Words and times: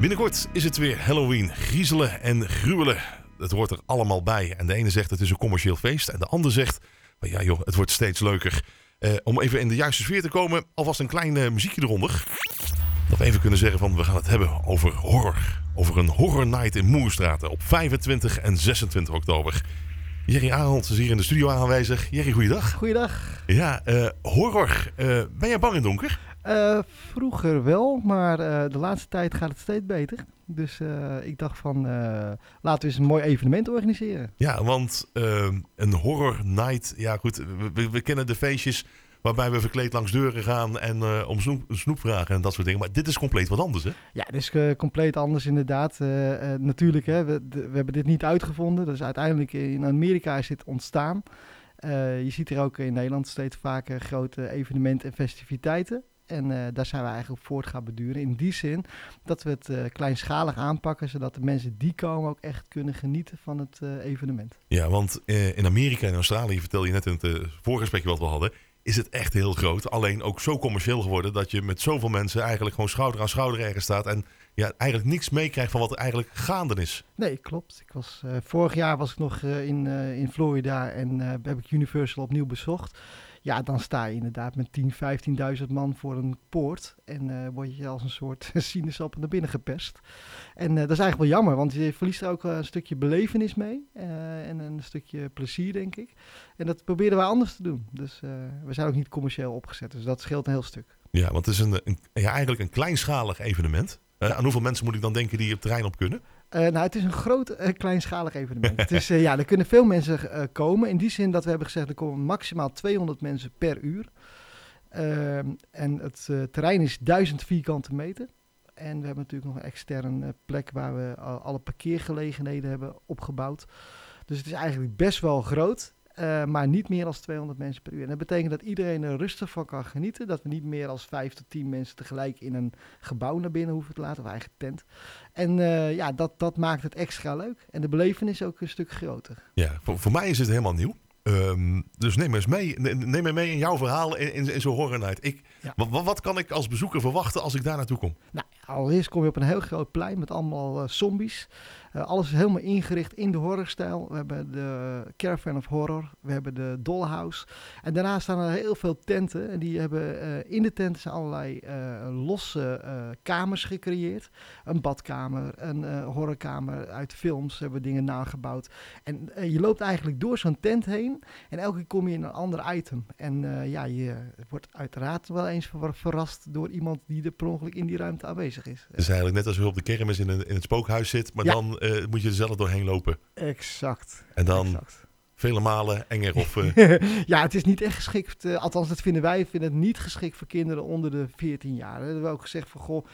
Binnenkort 0.00 0.48
is 0.52 0.64
het 0.64 0.76
weer 0.76 1.00
Halloween. 1.00 1.50
Griezelen 1.54 2.22
en 2.22 2.48
gruwelen. 2.48 2.96
Het 3.38 3.50
hoort 3.50 3.70
er 3.70 3.80
allemaal 3.86 4.22
bij. 4.22 4.54
En 4.56 4.66
de 4.66 4.74
ene 4.74 4.90
zegt 4.90 5.10
het 5.10 5.20
is 5.20 5.30
een 5.30 5.36
commercieel 5.36 5.76
feest. 5.76 6.08
En 6.08 6.18
de 6.18 6.26
ander 6.26 6.52
zegt, 6.52 6.78
"Maar 7.18 7.30
ja 7.30 7.42
joh, 7.42 7.60
het 7.64 7.74
wordt 7.74 7.90
steeds 7.90 8.20
leuker. 8.20 8.64
Eh, 8.98 9.12
om 9.22 9.40
even 9.40 9.60
in 9.60 9.68
de 9.68 9.74
juiste 9.74 10.02
sfeer 10.02 10.22
te 10.22 10.28
komen, 10.28 10.64
alvast 10.74 11.00
een 11.00 11.06
klein 11.06 11.36
eh, 11.36 11.50
muziekje 11.50 11.82
eronder. 11.82 12.24
Dat 13.08 13.20
even 13.20 13.40
kunnen 13.40 13.58
zeggen 13.58 13.78
van, 13.78 13.96
we 13.96 14.04
gaan 14.04 14.14
het 14.14 14.26
hebben 14.26 14.64
over 14.64 14.92
horror. 14.92 15.60
Over 15.74 15.98
een 15.98 16.08
horror 16.08 16.46
night 16.46 16.76
in 16.76 16.86
Moerstraten 16.86 17.50
op 17.50 17.62
25 17.62 18.38
en 18.38 18.56
26 18.56 19.14
oktober. 19.14 19.60
Jerry 20.26 20.50
Arnold 20.50 20.90
is 20.90 20.98
hier 20.98 21.10
in 21.10 21.16
de 21.16 21.22
studio 21.22 21.50
aanwezig. 21.50 22.10
Jerry, 22.10 22.32
goeiedag. 22.32 22.72
Goeiedag. 22.72 23.42
Ja, 23.46 23.84
eh, 23.84 24.08
horror. 24.22 24.92
Ben 24.96 25.48
jij 25.48 25.58
bang 25.58 25.74
in 25.74 25.82
donker? 25.82 26.18
Eh, 26.42 26.78
vroeger 27.12 27.64
wel, 27.64 27.96
maar 28.04 28.38
eh, 28.40 28.70
de 28.70 28.78
laatste 28.78 29.08
tijd 29.08 29.34
gaat 29.34 29.48
het 29.48 29.58
steeds 29.58 29.86
beter. 29.86 30.18
Dus 30.44 30.80
eh, 30.80 31.16
ik 31.26 31.38
dacht 31.38 31.58
van, 31.58 31.82
laten 32.60 32.80
we 32.80 32.86
eens 32.86 32.98
een 32.98 33.04
mooi 33.04 33.22
evenement 33.22 33.68
organiseren. 33.68 34.30
Ja, 34.36 34.64
want 34.64 35.10
eh, 35.12 35.48
een 35.76 35.92
horror 35.92 36.40
night. 36.44 36.94
Ja, 36.96 37.16
goed. 37.16 37.44
We, 37.74 38.00
kennen 38.00 38.26
de 38.26 38.34
feestjes 38.34 38.86
waarbij 39.22 39.50
we 39.50 39.60
verkleed 39.60 39.92
langs 39.92 40.12
deuren 40.12 40.42
gaan 40.42 40.78
en 40.78 41.26
om 41.26 41.40
snoep, 41.40 41.62
snoep 41.68 42.00
vragen 42.00 42.34
en 42.34 42.40
dat 42.40 42.52
soort 42.52 42.64
dingen. 42.66 42.80
Maar 42.80 42.92
dit 42.92 43.08
is 43.08 43.18
compleet 43.18 43.48
wat 43.48 43.58
anders, 43.60 43.84
hè? 43.84 43.90
Ja, 44.12 44.24
dit 44.30 44.34
is 44.40 44.76
compleet 44.76 45.16
anders 45.16 45.46
inderdaad. 45.46 45.98
Natuurlijk, 46.58 47.06
hè, 47.06 47.24
we, 47.24 47.48
de- 47.48 47.68
we 47.68 47.76
hebben 47.76 47.94
dit 47.94 48.06
niet 48.06 48.24
uitgevonden. 48.24 48.84
Dus 48.86 49.02
uiteindelijk 49.02 49.52
in 49.52 49.84
Amerika 49.84 50.36
is 50.36 50.46
dit 50.48 50.64
ontstaan. 50.64 51.22
Je 52.22 52.26
ziet 52.28 52.48
hier 52.48 52.60
ook 52.60 52.78
in 52.78 52.92
Nederland 52.92 53.28
steeds 53.28 53.56
vaker 53.56 54.00
grote 54.00 54.50
evenementen 54.50 55.08
en 55.08 55.14
festiviteiten. 55.14 56.02
En 56.30 56.50
eh, 56.50 56.72
daar 56.72 56.86
zijn 56.86 57.02
we 57.02 57.08
eigenlijk 57.08 57.40
op 57.40 57.46
voort 57.46 57.66
gaan 57.66 57.84
beduren. 57.84 58.22
In 58.22 58.34
die 58.34 58.52
zin 58.52 58.84
dat 59.24 59.42
we 59.42 59.50
het 59.50 59.68
eh, 59.68 59.84
kleinschalig 59.92 60.56
aanpakken, 60.56 61.08
zodat 61.08 61.34
de 61.34 61.40
mensen 61.40 61.74
die 61.78 61.92
komen 61.92 62.30
ook 62.30 62.40
echt 62.40 62.68
kunnen 62.68 62.94
genieten 62.94 63.38
van 63.42 63.58
het 63.58 63.78
eh, 63.82 64.04
evenement. 64.04 64.58
Ja, 64.66 64.88
want 64.88 65.20
in 65.24 65.66
Amerika 65.66 66.06
en 66.06 66.14
Australië, 66.14 66.60
vertel 66.60 66.84
je 66.84 66.92
net 66.92 67.06
in 67.06 67.18
het 67.20 67.48
voorgesprekje 67.62 68.08
wat 68.08 68.18
we 68.18 68.24
hadden, 68.24 68.52
is 68.82 68.96
het 68.96 69.08
echt 69.08 69.32
heel 69.32 69.52
groot. 69.52 69.90
Alleen 69.90 70.22
ook 70.22 70.40
zo 70.40 70.58
commercieel 70.58 71.02
geworden 71.02 71.32
dat 71.32 71.50
je 71.50 71.62
met 71.62 71.80
zoveel 71.80 72.08
mensen 72.08 72.42
eigenlijk 72.42 72.74
gewoon 72.74 72.90
schouder 72.90 73.20
aan 73.20 73.28
schouder 73.28 73.60
ergens 73.60 73.84
staat 73.84 74.06
en 74.06 74.24
ja, 74.54 74.72
eigenlijk 74.76 75.10
niks 75.10 75.30
meekrijgt 75.30 75.70
van 75.70 75.80
wat 75.80 75.90
er 75.90 75.96
eigenlijk 75.96 76.28
gaande 76.32 76.80
is. 76.80 77.04
Nee, 77.14 77.36
klopt. 77.36 77.80
Ik 77.86 77.92
was, 77.92 78.22
vorig 78.44 78.74
jaar 78.74 78.96
was 78.96 79.10
ik 79.12 79.18
nog 79.18 79.42
in, 79.42 79.86
in 80.16 80.30
Florida 80.32 80.90
en 80.90 81.20
heb 81.20 81.58
ik 81.58 81.70
Universal 81.70 82.22
opnieuw 82.22 82.46
bezocht. 82.46 82.98
Ja, 83.42 83.62
dan 83.62 83.80
sta 83.80 84.04
je 84.04 84.14
inderdaad 84.14 84.56
met 84.56 84.72
10, 84.72 84.92
15.000 85.58 85.66
man 85.68 85.96
voor 85.96 86.16
een 86.16 86.38
poort. 86.48 86.94
En 87.04 87.30
eh, 87.30 87.48
word 87.52 87.76
je 87.76 87.86
als 87.86 88.02
een 88.02 88.10
soort 88.10 88.50
sinaasappel 88.54 89.20
naar 89.20 89.28
binnen 89.28 89.50
gepest. 89.50 89.98
En 90.54 90.70
eh, 90.70 90.82
dat 90.82 90.90
is 90.90 90.98
eigenlijk 90.98 91.18
wel 91.18 91.38
jammer, 91.38 91.56
want 91.56 91.72
je 91.72 91.92
verliest 91.92 92.22
er 92.22 92.28
ook 92.28 92.44
eh, 92.44 92.56
een 92.56 92.64
stukje 92.64 92.96
belevenis 92.96 93.54
mee. 93.54 93.88
en 93.92 94.58
een 94.58 94.82
stukje 94.82 95.28
plezier, 95.28 95.72
denk 95.72 95.96
ik. 95.96 96.12
En 96.56 96.66
dat 96.66 96.84
proberen 96.84 97.18
we 97.18 97.24
anders 97.24 97.56
te 97.56 97.62
doen. 97.62 97.86
Dus 97.90 98.20
we 98.64 98.72
zijn 98.72 98.88
ook 98.88 98.94
niet 98.94 99.08
commercieel 99.08 99.52
opgezet, 99.52 99.90
dus 99.90 100.04
dat 100.04 100.20
scheelt 100.20 100.46
een 100.46 100.52
heel 100.52 100.62
stuk. 100.62 100.96
Ja, 101.10 101.32
want 101.32 101.46
het 101.46 101.54
is 101.54 101.60
een, 101.60 101.80
een, 101.84 101.98
ja, 102.12 102.30
eigenlijk 102.30 102.60
een 102.60 102.70
kleinschalig 102.70 103.38
evenement. 103.38 104.00
Aan 104.18 104.42
hoeveel 104.42 104.60
mensen 104.60 104.84
moet 104.84 104.94
ik 104.94 105.00
dan 105.00 105.12
denken 105.12 105.38
die 105.38 105.50
het 105.50 105.60
terrein 105.60 105.84
op 105.84 105.96
kunnen? 105.96 106.22
Eh, 106.50 106.60
nou, 106.60 106.78
het 106.78 106.94
is 106.94 107.04
een 107.04 107.12
groot 107.12 107.48
eh, 107.48 107.72
kleinschalig 107.72 108.34
evenement. 108.34 108.80
het 108.80 108.90
is, 108.90 109.10
eh, 109.10 109.22
ja, 109.22 109.38
er 109.38 109.44
kunnen 109.44 109.66
veel 109.66 109.84
mensen 109.84 110.48
komen. 110.52 110.88
In 110.88 110.96
die 110.96 111.10
zin 111.10 111.30
dat 111.30 111.42
we 111.44 111.48
hebben 111.50 111.66
gezegd, 111.66 111.88
er 111.88 111.94
komen 111.94 112.20
maximaal 112.24 112.72
200 112.72 113.20
mensen 113.20 113.50
per 113.58 113.78
uur. 113.80 114.06
Ehm, 114.88 115.46
en 115.70 115.98
het 115.98 116.28
terrein 116.50 116.80
is 116.80 116.98
1000 116.98 117.44
vierkante 117.44 117.94
meter. 117.94 118.28
En 118.80 119.00
we 119.00 119.06
hebben 119.06 119.24
natuurlijk 119.24 119.52
nog 119.52 119.56
een 119.56 119.68
extern 119.70 120.22
eh, 120.22 120.28
plek 120.44 120.70
waar 120.72 120.96
we 120.96 121.14
al- 121.18 121.38
alle 121.40 121.58
parkeergelegenheden 121.58 122.70
hebben 122.70 122.94
opgebouwd. 123.06 123.64
Dus 124.24 124.38
het 124.38 124.46
is 124.46 124.52
eigenlijk 124.52 124.96
best 124.96 125.20
wel 125.20 125.42
groot. 125.42 125.94
Eh, 126.20 126.44
maar 126.44 126.68
niet 126.68 126.88
meer 126.88 127.04
dan 127.04 127.12
200 127.12 127.58
mensen 127.58 127.82
per 127.82 127.92
uur. 127.92 128.02
En 128.02 128.08
dat 128.08 128.18
betekent 128.18 128.50
dat 128.50 128.62
iedereen 128.62 129.02
er 129.02 129.16
rustig 129.16 129.50
van 129.50 129.64
kan 129.64 129.84
genieten. 129.84 130.26
Dat 130.26 130.42
we 130.42 130.48
niet 130.48 130.64
meer 130.64 130.88
als 130.88 131.04
5 131.04 131.32
tot 131.34 131.44
10 131.48 131.68
mensen 131.68 131.96
tegelijk 131.96 132.40
in 132.40 132.54
een 132.54 132.72
gebouw 133.00 133.38
naar 133.38 133.50
binnen 133.50 133.74
hoeven 133.74 133.94
te 133.94 134.00
laten, 134.00 134.24
of 134.24 134.30
eigen 134.30 134.50
tent. 134.56 134.84
En 135.32 135.58
eh, 135.58 135.94
ja, 135.94 136.12
dat, 136.12 136.32
dat 136.38 136.56
maakt 136.56 136.82
het 136.82 136.94
extra 136.94 137.36
leuk. 137.36 137.66
En 137.70 137.80
de 137.80 137.88
belevenis 137.88 138.42
ook 138.42 138.60
een 138.60 138.68
stuk 138.68 138.90
groter. 138.90 139.42
Ja, 139.54 139.78
voor, 139.82 139.98
voor 139.98 140.12
mij 140.12 140.28
is 140.28 140.38
het 140.38 140.48
helemaal 140.48 140.74
nieuw. 140.74 140.94
Ehm, 141.22 141.80
dus 141.98 142.16
neem 142.16 142.34
eens 142.34 142.46
mee. 142.46 142.74
Ne- 142.78 142.94
Neem 142.94 143.22
me 143.22 143.32
mee 143.32 143.50
in 143.50 143.58
jouw 143.58 143.76
verhaal 143.76 144.16
in, 144.16 144.34
in, 144.34 144.52
in 144.52 144.60
zo'n 144.60 144.74
horror. 144.76 145.16
Ik, 145.20 145.40
Ja. 145.60 145.72
wat, 145.76 145.88
wat- 145.88 146.04
wat 146.04 146.20
kan 146.20 146.38
ik 146.38 146.50
als 146.50 146.68
bezoeker 146.68 147.00
verwachten 147.00 147.42
als 147.42 147.54
ik 147.54 147.62
daar 147.64 147.76
naartoe 147.76 147.98
kom? 147.98 148.16
Nou, 148.32 148.46
allereerst 148.64 149.08
kom 149.08 149.22
je 149.22 149.28
op 149.28 149.36
een 149.36 149.42
heel 149.42 149.60
groot 149.60 149.90
plein 149.90 150.18
met 150.18 150.30
allemaal 150.30 150.82
eh, 150.82 150.88
zombies. 150.88 151.48
Eh, 151.90 152.02
alles 152.04 152.26
is 152.26 152.32
helemaal 152.36 152.58
ingericht 152.60 153.12
in 153.14 153.30
de 153.30 153.38
horrorstijl. 153.38 154.06
We 154.08 154.16
hebben 154.16 154.52
de 154.52 155.02
Caravan 155.16 155.56
of 155.56 155.66
Horror, 155.66 156.10
we 156.20 156.32
hebben 156.32 156.54
de 156.54 156.76
Dollhouse. 156.80 157.46
En 157.82 157.92
daarnaast 157.94 158.22
staan 158.22 158.38
er 158.40 158.50
heel 158.50 158.74
veel 158.74 158.98
tenten. 158.98 159.50
En 159.50 159.58
die 159.58 159.78
hebben 159.80 160.20
eh, 160.20 160.52
in 160.52 160.62
de 160.62 160.72
tenten 160.72 161.02
zijn 161.02 161.14
allerlei 161.14 161.58
eh, 161.58 161.74
losse 162.24 162.80
kamers 163.22 163.64
gecreëerd. 163.64 164.30
Een 164.64 164.80
badkamer, 164.80 165.52
een 165.56 166.02
horrorkamer 166.02 166.88
uit 166.90 167.12
films 167.12 167.58
hebben 167.58 167.78
we 167.82 167.88
dingen 167.88 168.04
nagebouwd. 168.04 168.70
En 169.04 169.30
je 169.50 169.60
loopt 169.60 169.80
eigenlijk 169.80 170.20
door 170.20 170.38
zo'n 170.38 170.60
tent 170.60 170.84
heen. 170.84 171.22
En 171.48 171.58
elke 171.58 171.76
keer 171.76 171.86
kom 171.86 172.08
je 172.08 172.14
in 172.14 172.22
een 172.22 172.32
ander 172.32 172.74
item. 172.74 173.06
En 173.16 173.68
ja, 173.70 173.84
je 173.84 174.14
wordt 174.48 174.68
uiteraard 174.72 175.28
wel 175.28 175.48
eens 175.48 175.66
ver- 175.66 175.94
verrast 175.94 176.52
door 176.54 176.68
iemand 176.70 176.98
die 177.06 177.22
er 177.24 177.30
per 177.30 177.46
ongeluk 177.46 177.74
in 177.74 177.86
die 177.86 177.96
ruimte 177.96 178.26
aanwezig 178.26 178.66
is. 178.66 178.86
Het 178.90 179.00
is 179.00 179.06
eigenlijk 179.06 179.36
net 179.36 179.46
als 179.46 179.56
je 179.56 179.66
op 179.66 179.74
de 179.74 179.82
kermis 179.82 180.18
in, 180.18 180.28
een, 180.28 180.46
in 180.46 180.54
het 180.54 180.62
spookhuis 180.62 181.08
zit. 181.08 181.34
Maar 181.34 181.44
Ja. 181.44 181.52
dan 181.52 181.78
eh, 181.80 182.06
moet 182.10 182.22
je 182.22 182.28
er 182.28 182.34
zelf 182.34 182.56
doorheen 182.56 182.84
lopen. 182.84 183.18
Exact. 183.34 184.24
En 184.34 184.44
dan 184.44 184.66
exact. 184.66 185.06
vele 185.34 185.60
malen 185.60 186.08
enger 186.10 186.34
of... 186.34 186.56
eh, 186.56 186.98
ja, 187.26 187.42
het 187.42 187.54
is 187.54 187.64
niet 187.64 187.80
echt 187.82 187.94
geschikt. 187.94 188.44
eh, 188.44 188.56
althans, 188.62 188.88
dat 188.88 189.00
vinden 189.00 189.22
wij. 189.22 189.46
vinden 189.46 189.70
het 189.70 189.78
niet 189.80 189.98
geschikt 189.98 190.36
voor 190.36 190.46
kinderen 190.46 190.84
onder 190.84 191.10
de 191.10 191.26
14 191.36 191.74
jaar. 191.74 192.00
We 192.00 192.06
hebben 192.06 192.30
ook 192.30 192.42
gezegd 192.42 192.68
van, 192.70 192.80
goh, 192.80 193.06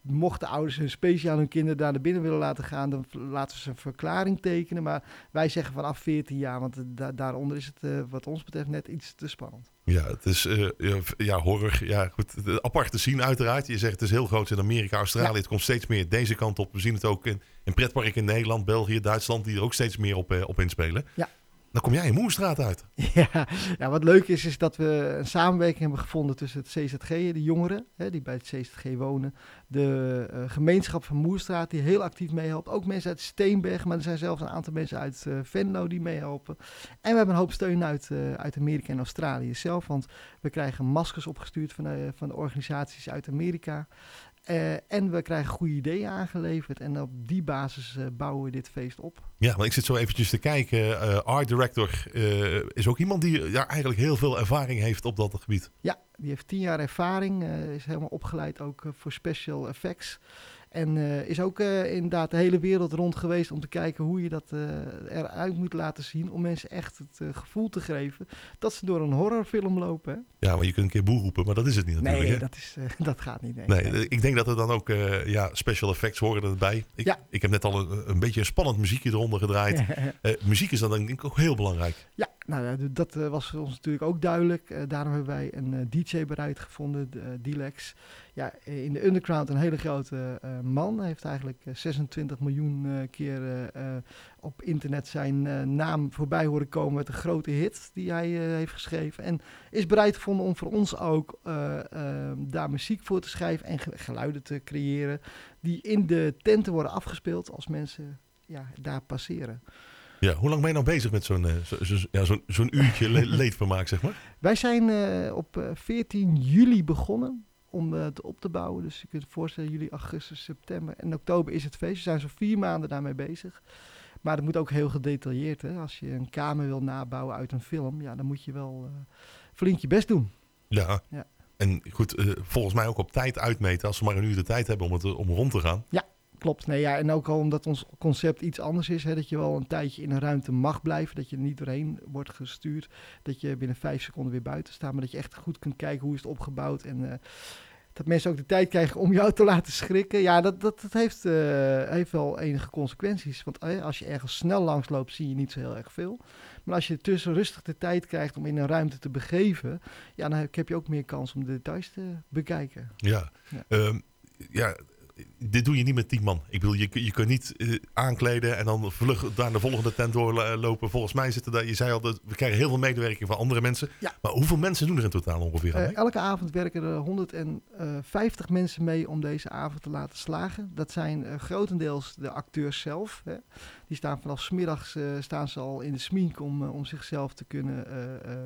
mochten 0.00 0.48
ouders 0.48 0.76
hun 0.76 0.90
speciaal 0.90 1.36
hun 1.36 1.48
kinderen 1.48 1.76
daar 1.76 1.92
naar 1.92 2.00
binnen 2.00 2.22
willen 2.22 2.38
laten 2.38 2.64
gaan, 2.64 2.90
dan 2.90 3.04
laten 3.12 3.56
we 3.56 3.62
ze 3.62 3.68
een 3.70 3.76
verklaring 3.76 4.40
tekenen. 4.40 4.82
Maar 4.82 5.02
wij 5.30 5.48
zeggen 5.48 5.74
vanaf 5.74 5.98
14 5.98 6.36
jaar, 6.38 6.60
want 6.60 6.76
da- 6.86 7.12
daaronder 7.12 7.56
is 7.56 7.66
het 7.74 8.08
wat 8.10 8.26
ons 8.26 8.44
betreft 8.44 8.68
net 8.68 8.88
iets 8.88 9.14
te 9.14 9.28
spannend. 9.28 9.70
Ja, 9.88 10.06
het 10.06 10.26
is 10.26 10.46
eh, 10.46 10.68
ja, 11.16 11.38
horror. 11.38 11.78
Ja, 11.84 12.10
goed. 12.14 12.34
Apart 12.60 12.90
te 12.90 12.98
zien 12.98 13.22
uiteraard. 13.22 13.66
Je 13.66 13.78
zegt 13.78 13.92
het 13.92 14.02
is 14.02 14.10
heel 14.10 14.26
groot 14.26 14.50
in 14.50 14.58
Amerika, 14.58 14.96
Australië. 14.96 15.28
Ja. 15.28 15.34
Het 15.34 15.48
komt 15.48 15.62
steeds 15.62 15.86
meer 15.86 16.08
deze 16.08 16.34
kant 16.34 16.58
op. 16.58 16.72
We 16.72 16.80
zien 16.80 16.94
het 16.94 17.04
ook 17.04 17.26
in, 17.26 17.42
in 17.64 17.74
pretparken 17.74 18.14
in 18.14 18.24
Nederland, 18.24 18.64
België, 18.64 19.00
Duitsland. 19.00 19.44
Die 19.44 19.56
er 19.56 19.62
ook 19.62 19.74
steeds 19.74 19.96
meer 19.96 20.16
op, 20.16 20.32
eh, 20.32 20.48
op 20.48 20.60
inspelen. 20.60 21.06
Ja. 21.14 21.28
Dan 21.72 21.82
kom 21.82 21.92
jij 21.92 22.06
in 22.06 22.14
Moerstraat 22.14 22.58
uit. 22.58 22.84
Ja, 23.14 23.46
ja, 23.78 23.90
wat 23.90 24.04
leuk 24.04 24.28
is, 24.28 24.44
is 24.44 24.58
dat 24.58 24.76
we 24.76 25.14
een 25.18 25.26
samenwerking 25.26 25.80
hebben 25.80 25.98
gevonden 25.98 26.36
tussen 26.36 26.60
het 26.60 26.68
CZG, 26.68 27.08
de 27.08 27.42
jongeren 27.42 27.86
hè, 27.96 28.10
die 28.10 28.22
bij 28.22 28.34
het 28.34 28.42
CZG 28.42 28.84
wonen, 28.96 29.34
de 29.66 30.26
eh, 30.32 30.42
gemeenschap 30.46 31.04
van 31.04 31.16
Moerstraat 31.16 31.70
die 31.70 31.80
heel 31.80 32.02
actief 32.02 32.32
meehelpt, 32.32 32.68
ook 32.68 32.84
mensen 32.84 33.10
uit 33.10 33.20
Steenberg, 33.20 33.84
maar 33.84 33.96
er 33.96 34.02
zijn 34.02 34.18
zelfs 34.18 34.40
een 34.40 34.48
aantal 34.48 34.72
mensen 34.72 34.98
uit 34.98 35.24
eh, 35.26 35.38
Venlo 35.42 35.86
die 35.86 36.00
meehelpen. 36.00 36.56
En 37.00 37.10
we 37.10 37.16
hebben 37.16 37.34
een 37.34 37.40
hoop 37.40 37.52
steun 37.52 37.84
uit, 37.84 38.08
eh, 38.10 38.32
uit 38.32 38.56
Amerika 38.56 38.92
en 38.92 38.98
Australië 38.98 39.54
zelf, 39.54 39.86
want 39.86 40.06
we 40.40 40.50
krijgen 40.50 40.84
maskers 40.84 41.26
opgestuurd 41.26 41.72
van, 41.72 42.12
van 42.14 42.28
de 42.28 42.36
organisaties 42.36 43.10
uit 43.10 43.28
Amerika. 43.28 43.88
Eh, 44.48 44.72
en 44.72 45.10
we 45.10 45.22
krijgen 45.22 45.50
goede 45.50 45.72
ideeën 45.72 46.08
aangeleverd 46.08 46.80
en 46.80 47.00
op 47.00 47.10
die 47.12 47.42
basis 47.42 47.96
eh, 47.96 48.06
bouwen 48.12 48.44
we 48.44 48.50
dit 48.50 48.68
feest 48.68 49.00
op. 49.00 49.28
Ja, 49.38 49.52
want 49.52 49.64
ik 49.64 49.72
zit 49.72 49.84
zo 49.84 49.96
eventjes 49.96 50.30
te 50.30 50.38
kijken. 50.38 51.00
Eh, 51.00 51.16
art 51.16 51.48
director 51.48 52.06
is 52.72 52.88
ook 52.88 52.98
iemand 52.98 53.22
die 53.22 53.50
ja, 53.50 53.68
eigenlijk 53.68 54.00
heel 54.00 54.16
veel 54.16 54.38
ervaring 54.38 54.80
heeft 54.80 55.04
op 55.04 55.16
dat 55.16 55.34
gebied. 55.40 55.70
Ja, 55.80 55.96
die 56.16 56.28
heeft 56.28 56.48
tien 56.48 56.60
jaar 56.60 56.80
ervaring, 56.80 57.44
is 57.74 57.84
helemaal 57.84 58.08
opgeleid 58.08 58.60
ook 58.60 58.82
voor 58.90 59.12
special 59.12 59.68
effects. 59.68 60.18
En 60.70 60.96
eh, 60.96 61.28
is 61.28 61.40
ook 61.40 61.60
eh, 61.60 61.94
inderdaad 61.94 62.30
de 62.30 62.36
hele 62.36 62.58
wereld 62.58 62.92
rond 62.92 63.16
geweest 63.16 63.50
om 63.50 63.60
te 63.60 63.68
kijken 63.68 64.04
hoe 64.04 64.22
je 64.22 64.28
dat 64.28 64.44
eh, 64.52 64.60
eruit 65.18 65.56
moet 65.56 65.72
laten 65.72 66.04
zien. 66.04 66.30
Om 66.30 66.40
mensen 66.40 66.70
echt 66.70 66.98
het 66.98 67.36
gevoel 67.36 67.68
te 67.68 67.80
geven 67.80 68.28
dat 68.58 68.72
ze 68.72 68.86
door 68.86 69.00
een 69.00 69.12
horrorfilm 69.12 69.78
lopen. 69.78 70.12
Hè? 70.12 70.48
Ja, 70.48 70.56
maar 70.56 70.64
je 70.64 70.72
kunt 70.72 70.84
een 70.84 70.92
keer 70.92 71.02
boer 71.02 71.20
roepen, 71.20 71.44
maar 71.44 71.54
dat 71.54 71.66
is 71.66 71.76
het 71.76 71.86
niet 71.86 71.94
natuurlijk. 71.94 72.22
Nee, 72.24 72.32
hè? 72.32 72.38
dat, 72.38 72.56
is, 72.56 72.76
dat 72.98 73.20
gaat 73.20 73.42
niet. 73.42 73.66
Nee, 73.66 73.66
Nee, 73.66 74.08
ik 74.08 74.22
denk 74.22 74.36
dat 74.36 74.48
er 74.48 74.56
dan 74.56 74.70
ook 74.70 74.88
ja, 75.24 75.50
special 75.52 75.90
effects 75.90 76.18
horen 76.18 76.42
erbij. 76.42 76.84
Ik, 76.94 77.06
Ja. 77.06 77.18
ik 77.30 77.42
heb 77.42 77.50
net 77.50 77.64
al 77.64 77.80
een, 77.80 78.10
een 78.10 78.18
beetje 78.18 78.40
een 78.40 78.46
spannend 78.46 78.78
muziekje 78.78 79.10
eronder 79.10 79.38
gedraaid. 79.38 79.82
Muziek 80.44 80.70
is 80.70 80.80
dan 80.80 80.90
denk 80.90 81.08
ik 81.08 81.24
ook 81.24 81.36
heel 81.36 81.54
belangrijk. 81.54 81.94
Ja, 82.14 82.28
nou 82.48 82.92
dat 82.92 83.16
eh, 83.16 83.28
was 83.28 83.54
ons 83.54 83.70
natuurlijk 83.70 84.04
ook 84.04 84.22
duidelijk. 84.22 84.70
Eh, 84.70 84.82
daarom 84.88 85.12
hebben 85.12 85.34
wij 85.34 85.54
een 85.54 85.74
eh, 85.74 85.80
DJ 85.88 86.24
bereid 86.24 86.58
gevonden, 86.58 87.10
de, 87.10 87.38
Dilex. 87.40 87.94
Ja, 88.34 88.52
in 88.64 88.92
de 88.92 89.06
underground 89.06 89.48
een 89.48 89.56
hele 89.56 89.78
grote 89.78 90.40
man. 90.62 90.98
Hij 90.98 91.06
heeft 91.06 91.24
eigenlijk 91.24 91.62
eh, 91.64 91.74
26 91.74 92.38
miljoen 92.40 92.86
eh, 92.86 93.08
keer 93.10 93.70
op 94.40 94.62
internet 94.62 95.06
zijn 95.08 95.74
naam 95.76 96.12
voorbij 96.12 96.46
horen 96.46 96.68
komen 96.68 96.94
met 96.94 97.08
een 97.08 97.14
grote 97.14 97.50
hit 97.50 97.90
die 97.94 98.10
hij 98.12 98.28
heeft 98.28 98.72
geschreven. 98.72 99.24
En 99.24 99.40
is 99.70 99.86
bereid 99.86 100.14
gevonden 100.16 100.46
om 100.46 100.56
voor 100.56 100.72
ons 100.72 100.96
ook 100.96 101.38
daar 102.36 102.70
muziek 102.70 103.02
voor 103.02 103.20
te 103.20 103.28
schrijven 103.28 103.66
en 103.66 103.78
ge- 103.78 103.98
geluiden 103.98 104.42
te 104.42 104.60
creëren. 104.64 105.20
Die 105.60 105.82
in 105.82 106.06
de 106.06 106.34
tenten 106.42 106.72
worden 106.72 106.92
afgespeeld 106.92 107.50
als 107.50 107.66
mensen 107.66 108.18
ja, 108.46 108.66
daar 108.80 109.00
passeren. 109.02 109.62
Ja, 110.20 110.34
hoe 110.34 110.48
lang 110.48 110.60
ben 110.60 110.68
je 110.68 110.74
nou 110.74 110.84
bezig 110.86 111.10
met 111.10 111.24
zo'n 111.24 111.46
eh, 111.46 111.56
zo, 111.56 111.84
zo- 111.84 112.06
ja, 112.10 112.24
zo'n 112.24 112.42
zo'n 112.46 112.76
uurtje 112.76 113.10
le 113.10 113.26
leedvermaak, 113.40 113.88
zeg 113.88 114.02
maar? 114.02 114.34
Wij 114.38 114.54
zijn 114.54 114.88
eh, 114.90 115.36
op 115.36 115.56
eh, 115.56 115.70
14 115.74 116.36
juli 116.36 116.84
begonnen 116.84 117.46
om 117.70 117.94
eh, 117.94 118.02
het 118.02 118.20
op 118.22 118.40
te 118.40 118.48
bouwen. 118.48 118.82
Dus 118.82 119.00
je 119.00 119.06
kunt 119.06 119.22
je 119.22 119.28
voorstellen, 119.30 119.70
juli, 119.70 119.88
augustus, 119.90 120.44
september 120.44 120.94
en 120.96 121.14
oktober 121.14 121.52
is 121.52 121.64
het 121.64 121.76
feest. 121.76 121.94
We 121.96 122.00
zijn 122.02 122.20
zo'n 122.20 122.30
vier 122.36 122.58
maanden 122.58 122.88
daarmee 122.88 123.14
bezig. 123.14 123.62
Maar 124.20 124.36
het 124.36 124.44
moet 124.44 124.56
ook 124.56 124.70
heel 124.70 124.88
gedetailleerd. 124.88 125.62
Hè? 125.62 125.76
Als 125.78 125.98
je 125.98 126.10
een 126.12 126.30
kamer 126.30 126.66
wil 126.66 126.82
nabouwen 126.82 127.34
uit 127.36 127.52
een 127.52 127.60
film, 127.60 128.00
ja, 128.02 128.14
dan 128.14 128.26
moet 128.26 128.44
je 128.44 128.52
wel 128.52 128.84
eh 128.94 129.14
flink 129.54 129.78
je 129.78 129.86
best 129.86 130.08
doen. 130.08 130.28
Ja. 130.68 131.00
Ja. 131.10 131.26
En 131.56 131.82
goed, 131.90 132.14
eh, 132.14 132.26
volgens 132.40 132.74
mij 132.74 132.86
ook 132.86 132.98
op 132.98 133.12
tijd 133.12 133.38
uitmeten. 133.38 133.88
Als 133.88 133.96
ze 133.96 134.04
maar 134.04 134.16
een 134.16 134.24
uur 134.24 134.34
de 134.34 134.42
tijd 134.42 134.66
hebben 134.66 134.86
om, 134.86 134.92
het, 134.92 135.04
eh, 135.04 135.18
om 135.18 135.28
rond 135.28 135.50
te 135.50 135.60
gaan. 135.60 135.84
Klopt. 136.38 136.66
Nee, 136.66 136.80
ja, 136.80 136.96
en 136.96 137.10
ook 137.10 137.28
al 137.28 137.38
omdat 137.38 137.66
ons 137.66 137.84
concept 137.98 138.40
iets 138.40 138.60
anders 138.60 138.88
is. 138.88 139.04
Hè, 139.04 139.14
dat 139.14 139.28
je 139.28 139.38
wel 139.38 139.56
een 139.56 139.66
tijdje 139.66 140.02
in 140.02 140.10
een 140.10 140.18
ruimte 140.18 140.52
mag 140.52 140.82
blijven. 140.82 141.16
Dat 141.16 141.30
je 141.30 141.36
er 141.36 141.42
niet 141.42 141.58
doorheen 141.58 142.00
wordt 142.04 142.30
gestuurd. 142.30 142.88
Dat 143.22 143.40
je 143.40 143.56
binnen 143.56 143.76
vijf 143.76 144.02
seconden 144.02 144.32
weer 144.32 144.42
buiten 144.42 144.72
staat. 144.72 144.92
Maar 144.92 145.00
dat 145.00 145.10
je 145.10 145.18
echt 145.18 145.34
goed 145.34 145.58
kunt 145.58 145.76
kijken 145.76 146.06
hoe 146.06 146.14
is 146.14 146.22
het 146.22 146.30
opgebouwd. 146.30 146.82
En 146.82 147.12
eh, 147.12 147.18
dat 147.92 148.06
mensen 148.06 148.30
ook 148.30 148.36
de 148.36 148.46
tijd 148.46 148.68
krijgen 148.68 149.00
om 149.00 149.12
jou 149.12 149.32
te 149.32 149.44
laten 149.44 149.72
schrikken. 149.72 150.20
Ja, 150.20 150.40
dat, 150.40 150.60
dat, 150.60 150.80
dat 150.80 150.92
heeft, 150.92 151.24
eh, 151.24 151.32
heeft 151.88 152.10
wel 152.10 152.40
enige 152.40 152.70
consequenties. 152.70 153.42
Want 153.44 153.58
eh, 153.58 153.84
als 153.84 153.98
je 153.98 154.06
ergens 154.06 154.36
snel 154.36 154.62
langs 154.62 154.88
loopt, 154.88 155.12
zie 155.12 155.28
je 155.28 155.34
niet 155.34 155.52
zo 155.52 155.60
heel 155.60 155.76
erg 155.76 155.92
veel. 155.92 156.18
Maar 156.64 156.74
als 156.74 156.86
je 156.86 156.96
tussen 156.96 157.34
rustig 157.34 157.62
de 157.62 157.78
tijd 157.78 158.06
krijgt 158.06 158.36
om 158.36 158.46
in 158.46 158.56
een 158.56 158.66
ruimte 158.66 158.98
te 158.98 159.08
begeven. 159.08 159.82
Ja, 160.14 160.28
dan 160.28 160.48
heb 160.50 160.68
je 160.68 160.74
ook 160.74 160.88
meer 160.88 161.04
kans 161.04 161.34
om 161.34 161.44
de 161.44 161.52
details 161.52 161.88
te 161.88 162.14
bekijken. 162.28 162.90
Ja. 162.96 163.30
Ja. 163.48 163.64
Ehm, 163.68 163.98
ja, 164.50 164.76
dit 165.38 165.64
doe 165.64 165.76
je 165.76 165.82
niet 165.82 165.94
met 165.94 166.08
tien 166.08 166.22
man. 166.22 166.42
Ik 166.48 166.60
bedoel, 166.60 166.74
je, 166.74 166.88
je 166.92 167.10
kunt 167.10 167.28
niet 167.28 167.54
eh, 167.56 167.74
aankleden 167.92 168.56
en 168.56 168.64
dan 168.64 168.92
vlug 168.92 169.36
naar 169.36 169.52
de 169.52 169.60
volgende 169.60 169.94
tent 169.94 170.12
doorlopen. 170.12 170.90
Volgens 170.90 171.12
mij 171.12 171.30
zitten 171.30 171.52
daar, 171.52 171.66
je 171.66 171.74
zei 171.74 171.92
al, 171.92 172.00
dat 172.00 172.20
we 172.24 172.34
krijgen 172.34 172.58
heel 172.58 172.68
veel 172.68 172.78
medewerking 172.78 173.28
van 173.28 173.38
andere 173.38 173.60
mensen. 173.60 173.88
Ja. 174.00 174.12
Maar 174.22 174.32
hoeveel 174.32 174.56
mensen 174.56 174.86
doen 174.86 174.96
er 174.96 175.04
in 175.04 175.10
totaal 175.10 175.40
ongeveer 175.40 175.76
aan? 175.76 175.82
Eh, 175.82 175.96
elke 175.96 176.18
avond 176.18 176.50
werken 176.50 176.82
er 176.82 176.96
150 176.96 178.48
mensen 178.48 178.84
mee 178.84 179.08
om 179.08 179.20
deze 179.20 179.48
avond 179.48 179.82
te 179.82 179.90
laten 179.90 180.18
slagen. 180.18 180.70
Dat 180.74 180.92
zijn 180.92 181.24
eh, 181.24 181.38
grotendeels 181.38 182.14
de 182.14 182.30
acteurs 182.30 182.80
zelf. 182.80 183.22
Hè. 183.24 183.36
Die 183.86 183.96
staan 183.96 184.20
vanaf 184.20 184.40
's 184.40 184.50
middags 184.50 184.96
eh, 184.96 185.04
staan 185.20 185.48
ze 185.48 185.60
al 185.60 185.80
in 185.80 185.92
de 185.92 185.98
smink 185.98 186.40
om, 186.40 186.68
om 186.68 186.84
zichzelf 186.84 187.34
te 187.34 187.44
kunnen 187.44 187.86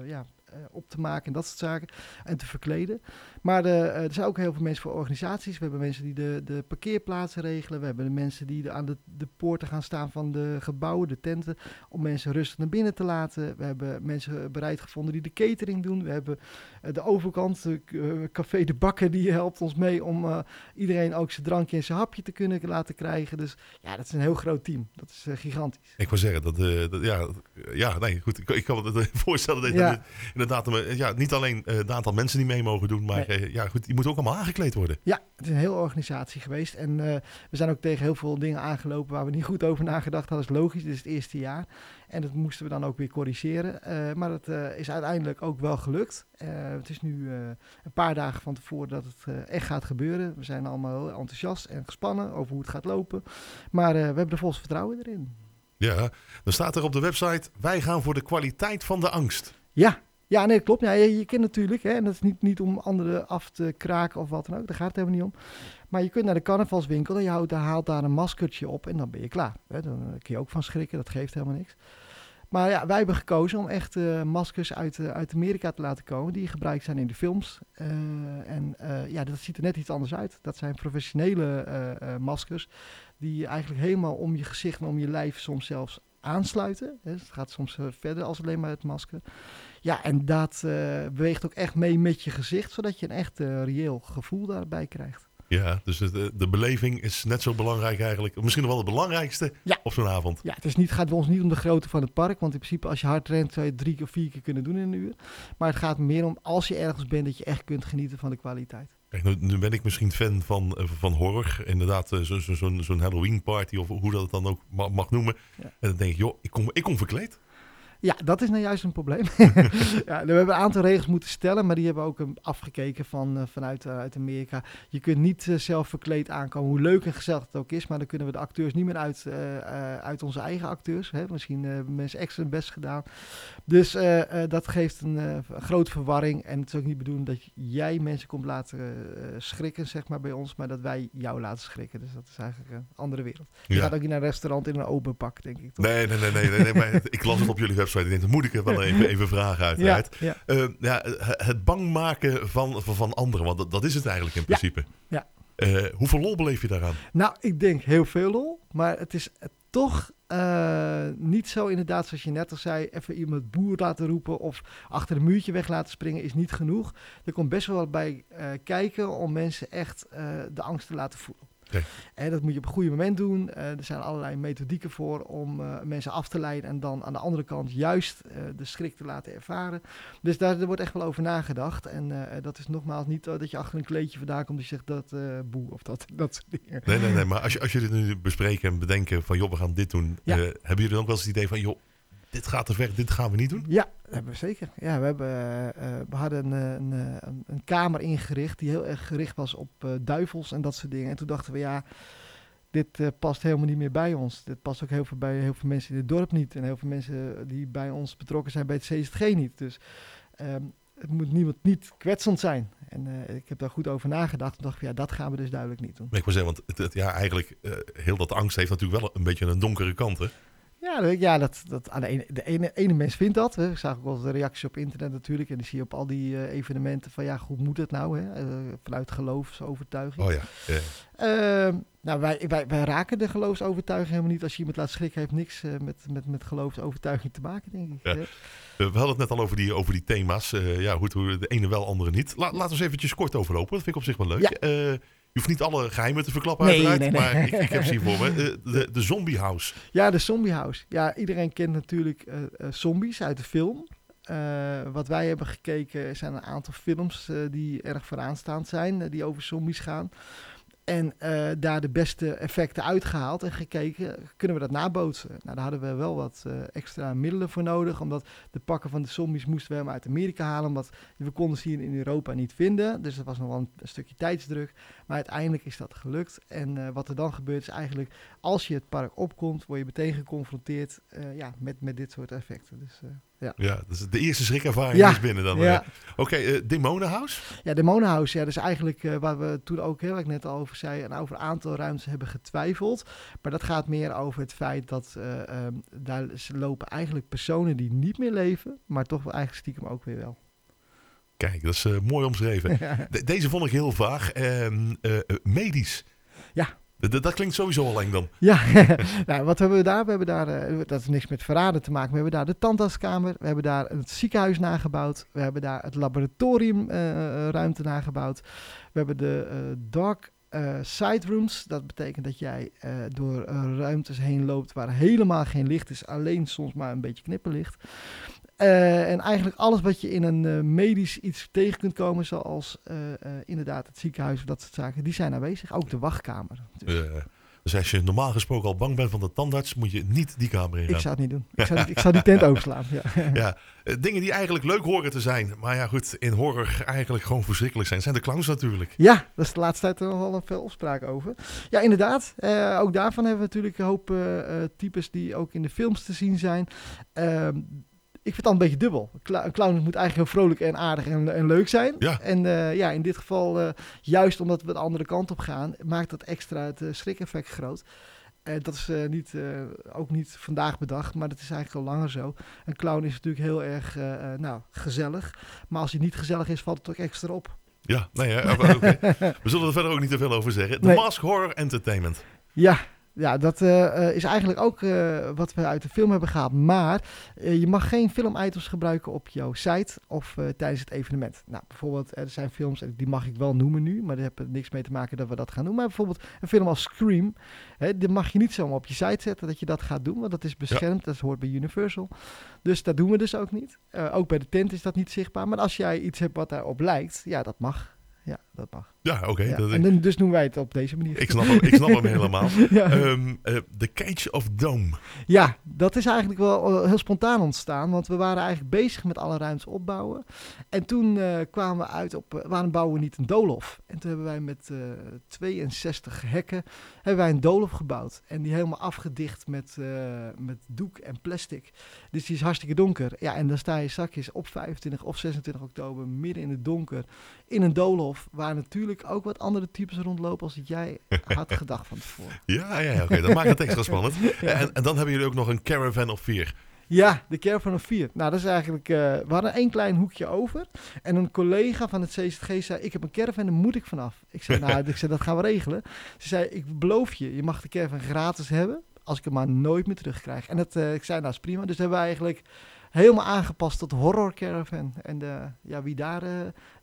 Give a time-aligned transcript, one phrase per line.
[0.07, 0.27] ja,
[0.71, 1.89] op te maken en dat soort zaken.
[2.25, 3.03] En te verkleden.
[3.43, 5.55] Maar eh, eh, er zijn ook heel veel mensen voor organisaties.
[5.59, 7.81] We hebben mensen die de, de parkeerplaatsen regelen.
[7.81, 11.09] We hebben de mensen die de, aan de, de poorten gaan staan van de gebouwen,
[11.09, 11.57] de tenten.
[11.89, 13.57] Om mensen rustig naar binnen te laten.
[13.57, 16.03] We hebben mensen bereid gevonden die de catering doen.
[16.05, 16.39] We hebben
[16.83, 20.39] eh, de overkant, de eh, Café de Bakker, die helpt ons mee om eh,
[20.75, 23.37] iedereen ook zijn drankje en zijn hapje te kunnen laten krijgen.
[23.37, 24.89] Dus ja, dat is een heel groot team.
[24.95, 25.95] Dat is eh, gigantisch.
[25.97, 27.29] Ik wou zeggen, dat, eh, dat, ja,
[27.75, 28.39] ja, nee, goed.
[28.39, 30.03] Ik, ik kan me dat voorstellen dat Ja.
[30.35, 33.53] dat inderdaad ja, niet alleen eh, het aantal mensen die mee mogen doen, maar eh,
[33.53, 34.97] ja, goed, die moeten ook allemaal aangekleed worden.
[35.03, 36.75] Ja, het is een hele organisatie geweest.
[36.75, 37.15] En eh,
[37.51, 40.47] we zijn ook tegen heel veel dingen aangelopen waar we niet goed over nagedacht hadden.
[40.47, 41.67] Dat is logisch, dit is het eerste jaar.
[42.09, 43.81] En dat moesten we dan ook weer corrigeren.
[44.19, 46.27] Maar het eh, is uiteindelijk ook wel gelukt.
[46.45, 50.35] Het is nu een paar dagen van tevoren dat het echt gaat gebeuren.
[50.37, 53.23] We zijn allemaal heel enthousiast en gespannen over hoe het gaat lopen.
[53.71, 55.35] Maar we hebben er volgens vertrouwen erin.
[55.77, 56.11] Ja,
[56.45, 59.55] dan staat er op de website, wij gaan voor de kwaliteit van de angst.
[59.73, 60.01] Ja,
[60.33, 60.81] ja nee, klopt.
[60.81, 63.75] Ja, je, je kunt natuurlijk, hè, en dat is niet, niet om anderen af te
[63.77, 65.41] kraken of wat dan ook, daar gaat het helemaal niet om.
[65.89, 68.97] Maar je kunt naar de carnavalswinkel en je houdt, haalt daar een maskertje op en
[68.97, 69.57] dan ben je klaar.
[69.69, 69.81] Hè.
[69.83, 71.77] Dan eh, kun je ook van schrikken, dat geeft helemaal niks.
[72.49, 76.05] Maar ja, wij hebben gekozen om echt eh, maskers uit, eh, uit Amerika te laten
[76.05, 77.59] komen, die gebruikt zijn in de films.
[78.47, 78.77] En
[79.09, 80.39] ja, dat ziet er net iets anders uit.
[80.43, 82.69] Dat zijn professionele maskers,
[83.17, 86.99] die eigenlijk helemaal om je gezicht en om je lijf soms zelfs aansluiten.
[87.03, 87.11] Hè.
[87.11, 89.21] Het gaat soms verder als alleen maar het masker.
[89.85, 90.71] Ja, en dat eh,
[91.13, 94.87] beweegt ook echt mee met je gezicht, zodat je een echt eh, reëel gevoel daarbij
[94.87, 95.31] krijgt.
[95.49, 98.43] Ja, dus het, eh, de beleving is net zo belangrijk eigenlijk.
[98.43, 99.79] Misschien wel het belangrijkste Ja.
[99.83, 100.41] op zo'n avond.
[100.43, 102.53] Ja, het is niet, gaat bij ons niet om de grootte van het park, want
[102.53, 104.83] in principe als je hard rent zou je drie of vier keer kunnen doen in
[104.83, 105.15] een uur.
[105.59, 108.31] Maar het gaat meer om als je ergens bent dat je echt kunt genieten van
[108.31, 108.91] de kwaliteit.
[109.09, 111.63] Kijk, nu, nu ben ik misschien fan van, van horror.
[111.65, 114.89] Inderdaad, eh, zo- zo- zo'n zo'n Halloween party of hoe dat het dan ook ma-
[114.89, 115.37] mag noemen.
[115.57, 115.65] Ja.
[115.65, 117.39] En dan denk ik, joh, ik kom, ik kom verkleed.
[118.03, 119.25] Ja, dat is nou juist een probleem.
[120.07, 123.05] ja, we hebben een aantal regels moeten stellen, maar die hebben we ook um, afgekeken
[123.05, 124.65] van, uh, vanuit uh, uit Amerika.
[124.89, 127.99] Je kunt niet uh, zelf verkleed aankomen, hoe leuk en gezellig het ook is, maar
[127.99, 129.27] dan kunnen we de acteurs niet meer uit,
[130.03, 131.11] uit onze eigen acteurs.
[131.11, 131.25] Hè?
[131.29, 133.03] Misschien hebben mensen extra hun best gedaan.
[133.65, 133.97] Dus
[134.49, 138.45] dat geeft een, grote verwarring en het is ook niet bedoeld dat jij mensen komt
[138.45, 138.81] laten
[139.39, 142.01] schrikken, zeg maar, bij ons, maar dat wij jou laten schrikken.
[142.01, 143.49] Dus dat is eigenlijk een andere wereld.
[143.67, 143.81] Je ja.
[143.81, 145.75] gaat ook niet naar een restaurant in een open pak, denk ik.
[145.75, 145.87] Toch?
[145.87, 148.15] Nee, nee, nee, nee, nee, nee maar ik las het op jullie website.
[148.15, 150.17] Ik denk, dat moet ik er wel even, even vragen uiteraard.
[150.21, 150.55] Ja, ja.
[150.55, 151.03] Uh, ja,
[151.37, 154.85] het bang maken van, van, anderen, want dat, dat, is het eigenlijk in principe.
[155.09, 155.27] Ja.
[155.57, 156.95] Uh, hoeveel lol beleef je daaraan?
[157.13, 159.29] Nou, ik denk heel veel lol, maar het is
[159.71, 164.39] toch uh, niet zo inderdaad zoals je net al zei, even iemand boer laten roepen
[164.39, 166.95] of achter een muurtje weg laten springen is niet genoeg.
[167.25, 168.25] Er komt best wel wat bij
[168.65, 170.07] kijken om mensen echt
[170.53, 171.52] de angst te laten voelen.
[172.15, 173.51] En dat moet je op een goede moment doen.
[173.57, 177.13] Uh, er zijn allerlei methodieken voor om uh, mensen af te leiden en dan aan
[177.13, 178.21] de andere kant juist
[178.57, 179.83] de schrik te laten ervaren.
[180.23, 181.87] Dus daar, daar wordt echt wel over nagedacht.
[181.87, 184.87] En eh, dat is nogmaals niet dat je achter een kleedje vandaan komt en zegt
[184.87, 186.83] dat eh, boe of dat, dat soort dingen.
[186.85, 187.25] Nee, nee, nee.
[187.25, 190.19] Maar als, je, als jullie nu bespreken en bedenken van joh, we gaan dit doen.
[190.25, 190.37] Ja.
[190.37, 191.79] hebben jullie dan ook wel eens het idee van joh,
[192.33, 193.65] dit gaat te ver, dit gaan we niet doen?
[193.69, 194.69] Ja, dat hebben we zeker.
[194.77, 195.29] Ja, we, hebben,
[195.75, 199.71] eh, we hadden een, een, een, een kamer ingericht die heel erg gericht was op
[199.85, 201.11] uh, duivels en dat soort dingen.
[201.11, 201.85] En toen dachten we, ja,
[202.71, 204.45] dit uh, past helemaal niet meer bij ons.
[204.45, 206.55] Dit past ook heel veel bij heel veel mensen in het dorp niet.
[206.55, 209.59] En heel veel mensen die bij ons betrokken zijn bij het CSG niet.
[209.59, 209.81] Dus
[210.41, 212.71] um, het moet niemand niet kwetsend zijn.
[212.89, 214.57] En uh, ik heb daar goed over nagedacht.
[214.57, 216.07] En dacht van ja, dat gaan we dus duidelijk niet doen.
[216.11, 219.11] Ik wil zeggen, want het, het, ja, eigenlijk uh, heel dat angst heeft natuurlijk wel
[219.15, 220.19] een beetje een donkere kant.
[220.19, 220.27] Hè?
[220.83, 223.55] Ja, dat, ja dat, dat, aan de, ene, de ene, ene mens vindt dat.
[223.55, 223.71] Hè.
[223.71, 225.51] Ik zag ook wel de reacties op internet natuurlijk.
[225.51, 228.21] En die zie je op al die uh, evenementen van ja, hoe moet het nou?
[228.21, 228.45] Hè?
[228.45, 230.27] Uh, vanuit geloofsovertuiging.
[230.27, 230.41] Oh ja.
[230.67, 231.69] Yeah.
[231.69, 234.43] Uh, nou, wij, wij, wij raken de geloofsovertuiging helemaal niet.
[234.43, 237.93] Als je iemand laat schrikken, heeft niks uh, met, met, met geloofsovertuiging te maken, denk
[237.93, 238.01] ik.
[238.03, 238.15] Ja.
[238.77, 240.51] We hadden het net al over die, over die thema's.
[240.79, 242.35] ja, hoe, hoe de ene wel, andere niet.
[242.37, 243.75] La, laten we eens eventjes kort overlopen.
[243.75, 244.59] Dat vind ik op zich wel leuk.
[244.61, 244.99] Ja.
[245.33, 247.21] Je hoeft niet alle geheimen te verklappen nee, uiteraard, nee, nee.
[247.21, 248.35] maar ik, ik, heb ze hier voor me.
[248.35, 249.75] De, de, de Zombie House.
[249.91, 250.85] Ja, de Zombie House.
[250.89, 253.89] Ja, iedereen kent natuurlijk uh, uh, zombies uit de film.
[254.31, 259.43] Uh, wat wij hebben gekeken zijn een aantal films die erg vooraanstaand zijn, die over
[259.43, 260.11] zombies gaan.
[260.93, 265.31] En uh, daar de beste effecten uitgehaald en gekeken, kunnen we dat nabootsen?
[265.31, 269.03] Nou, daar hadden we wel wat uh, extra middelen voor nodig, omdat de pakken van
[269.03, 272.33] de zombies moesten we helemaal uit Amerika halen, omdat we konden ze hier in Europa
[272.33, 273.03] niet vinden.
[273.03, 274.73] Dus dat was nog wel een, stukje tijdsdruk.
[275.07, 276.39] Maar uiteindelijk is dat gelukt.
[276.49, 279.85] En uh, wat er dan gebeurt is eigenlijk, als je het park opkomt, word je
[279.85, 281.01] meteen geconfronteerd
[281.35, 282.79] ja, met, met dit soort effecten.
[282.79, 283.01] Dus,
[283.43, 283.53] ja.
[283.57, 285.11] ja, dus de eerste schrikervaring ja.
[285.11, 285.59] is binnen dan.
[285.59, 285.85] Ja.
[286.11, 287.41] Oké, okay, uh, Demonenhouse?
[287.63, 290.45] Ja, Demonenhouse, ja, dat is eigenlijk uh, waar we toen ook, heel wat ik net
[290.45, 293.05] al over zei, en over een aantal ruimtes hebben getwijfeld.
[293.43, 297.93] Maar dat gaat meer over het feit dat uh, um, daar lopen eigenlijk personen die
[297.93, 300.39] niet meer leven, maar toch wel eigenlijk stiekem ook weer wel.
[301.37, 302.79] Kijk, dat is mooi omschreven.
[303.11, 304.37] De deze vond ik heel vaag.
[304.37, 304.67] Uh,
[305.43, 306.05] medisch.
[306.53, 306.79] Ja,
[307.11, 308.29] dat, dat, klinkt sowieso al eng dan.
[308.39, 308.61] Ja,
[309.27, 310.05] nou, wat hebben we daar?
[310.05, 312.11] We hebben daar, uh, dat heeft niks met verraden te maken.
[312.11, 315.95] We hebben daar de tandartskamer, we hebben daar het ziekenhuis nagebouwd, we hebben daar het
[315.95, 318.41] laboratoriumruimte uh, nagebouwd,
[318.93, 320.33] we hebben de uh, dark
[320.83, 321.65] side rooms.
[321.65, 322.71] Dat betekent dat jij
[323.09, 323.45] door
[323.77, 327.77] ruimtes heen loopt waar helemaal geen licht is, alleen soms maar een beetje knipperlicht.
[328.63, 332.77] Uh, en eigenlijk alles wat je in een uh, medisch iets tegen kunt komen, zoals
[332.91, 332.97] uh,
[333.45, 335.73] inderdaad het ziekenhuis of dat soort zaken, die zijn aanwezig.
[335.73, 336.63] Ook de wachtkamer.
[336.85, 337.03] Dus.
[337.63, 340.49] dus als je normaal gesproken al bang bent van de tandarts, moet je niet die
[340.49, 340.95] kamer in gaan.
[340.95, 341.45] Ik zou het niet doen.
[341.55, 342.85] Ik zou, ik zou die tent overslaan.
[342.91, 343.31] Ja.
[343.43, 343.57] ja,
[344.01, 347.89] dingen die eigenlijk leuk horen te zijn, maar ja goed, in horror eigenlijk gewoon verschrikkelijk
[347.89, 348.95] zijn, zijn de clowns natuurlijk.
[348.97, 351.35] Ja, dat is de laatste tijd nog wel een veel opspraak over.
[351.71, 352.35] Ja, inderdaad.
[352.79, 354.13] ook daarvan hebben we natuurlijk een hoop
[354.77, 356.67] types die ook in de films te zien zijn.
[358.25, 359.11] Ik vind het al een beetje dubbel.
[359.23, 361.95] Een clown moet eigenlijk heel vrolijk en aardig en, en leuk zijn.
[361.99, 362.21] Ja.
[362.21, 363.69] En uh, ja, in dit geval, uh,
[364.01, 367.85] juist omdat we de andere kant op gaan, maakt dat extra het uh, schrik-effect groot.
[368.43, 369.35] En dat is niet,
[369.93, 372.35] ook niet vandaag bedacht, maar dat is eigenlijk al langer zo.
[372.65, 373.97] Een clown is natuurlijk heel erg
[374.39, 375.39] nou, gezellig.
[375.69, 377.57] Maar als hij niet gezellig is, valt het ook extra op.
[377.81, 378.79] Ja, nee, ja, okay.
[379.43, 380.81] we zullen er verder ook niet te veel over zeggen.
[380.81, 380.97] De nee.
[380.97, 382.25] Mask Horror Entertainment.
[382.53, 382.79] Ja,
[383.15, 386.53] ja, dat uh, is eigenlijk ook uh, wat we uit de film hebben gehaald.
[386.53, 387.05] Maar
[387.37, 391.43] uh, je mag geen filmitems gebruiken op jouw site of tijdens het evenement.
[391.47, 394.71] Nou, bijvoorbeeld, er zijn films, die mag ik wel noemen nu, maar daar heeft niks
[394.71, 395.75] mee te maken dat we dat gaan doen.
[395.75, 397.35] Maar bijvoorbeeld een film als Scream,
[397.79, 400.19] hè, die mag je niet zomaar op je site zetten dat je dat gaat doen,
[400.19, 401.13] want dat is beschermd, ja.
[401.13, 402.09] dat hoort bij Universal.
[402.63, 403.79] Dus dat doen we dus ook niet.
[404.13, 405.49] ook bij de tent is dat niet zichtbaar.
[405.49, 407.97] Maar als jij iets hebt wat daarop lijkt, ja, dat mag.
[408.25, 408.92] Ja, dat mag.
[409.03, 409.31] Ja, oké.
[409.31, 411.19] Okay, ja, en dus doen wij het op deze manier.
[411.19, 412.49] Ik snap hem, ik snap hem helemaal.
[412.71, 412.93] ja.
[412.93, 414.91] um, uh, The Cage of Dome.
[415.27, 417.91] Ja, dat is eigenlijk wel uh, heel spontaan ontstaan.
[417.91, 420.25] Want we waren eigenlijk bezig met alle ruimtes opbouwen.
[420.69, 423.81] En toen uh, kwamen we uit op, waarom bouwen we niet een doolhof?
[423.87, 424.71] En toen hebben wij met
[425.29, 426.63] 62 hekken
[426.95, 428.23] hebben wij een doolhof gebouwd.
[428.27, 429.77] En die helemaal afgedicht met,
[430.39, 431.73] met doek en plastic.
[432.11, 433.13] Dus die is hartstikke donker.
[433.19, 437.05] Ja, en dan sta je zakjes op 25 of 26 oktober midden in het donker
[437.47, 438.29] in een doolhof.
[438.31, 442.41] Waar natuurlijk ook wat andere types rondlopen als jij had gedacht van tevoren.
[442.47, 443.03] Ja, ja, oké.
[443.03, 443.21] Okay.
[443.21, 444.15] Dat maakt het extra spannend.
[444.41, 444.49] ja.
[444.49, 446.55] en, en dan hebben jullie ook nog een caravan of vier.
[446.93, 448.11] Ja, de Caravan of 4.
[448.13, 448.89] Nou, dat is eigenlijk...
[448.89, 450.67] Uh, we hadden één klein hoekje over.
[451.03, 452.81] En een collega van het CZG zei...
[452.83, 454.25] Ik heb een caravan, daar moet ik vanaf.
[454.31, 455.83] Ik zei, nou, ik zei, dat gaan we regelen.
[456.19, 458.83] Ze zei, ik beloof je, je mag de caravan gratis hebben...
[459.05, 460.49] als ik hem maar nooit meer terugkrijg.
[460.49, 461.65] En dat, uh, ik zei, nou, is prima.
[461.65, 462.43] Dus hebben we eigenlijk
[462.91, 464.95] helemaal aangepast tot horror caravan.
[465.03, 466.31] En de, ja, wie daar uh,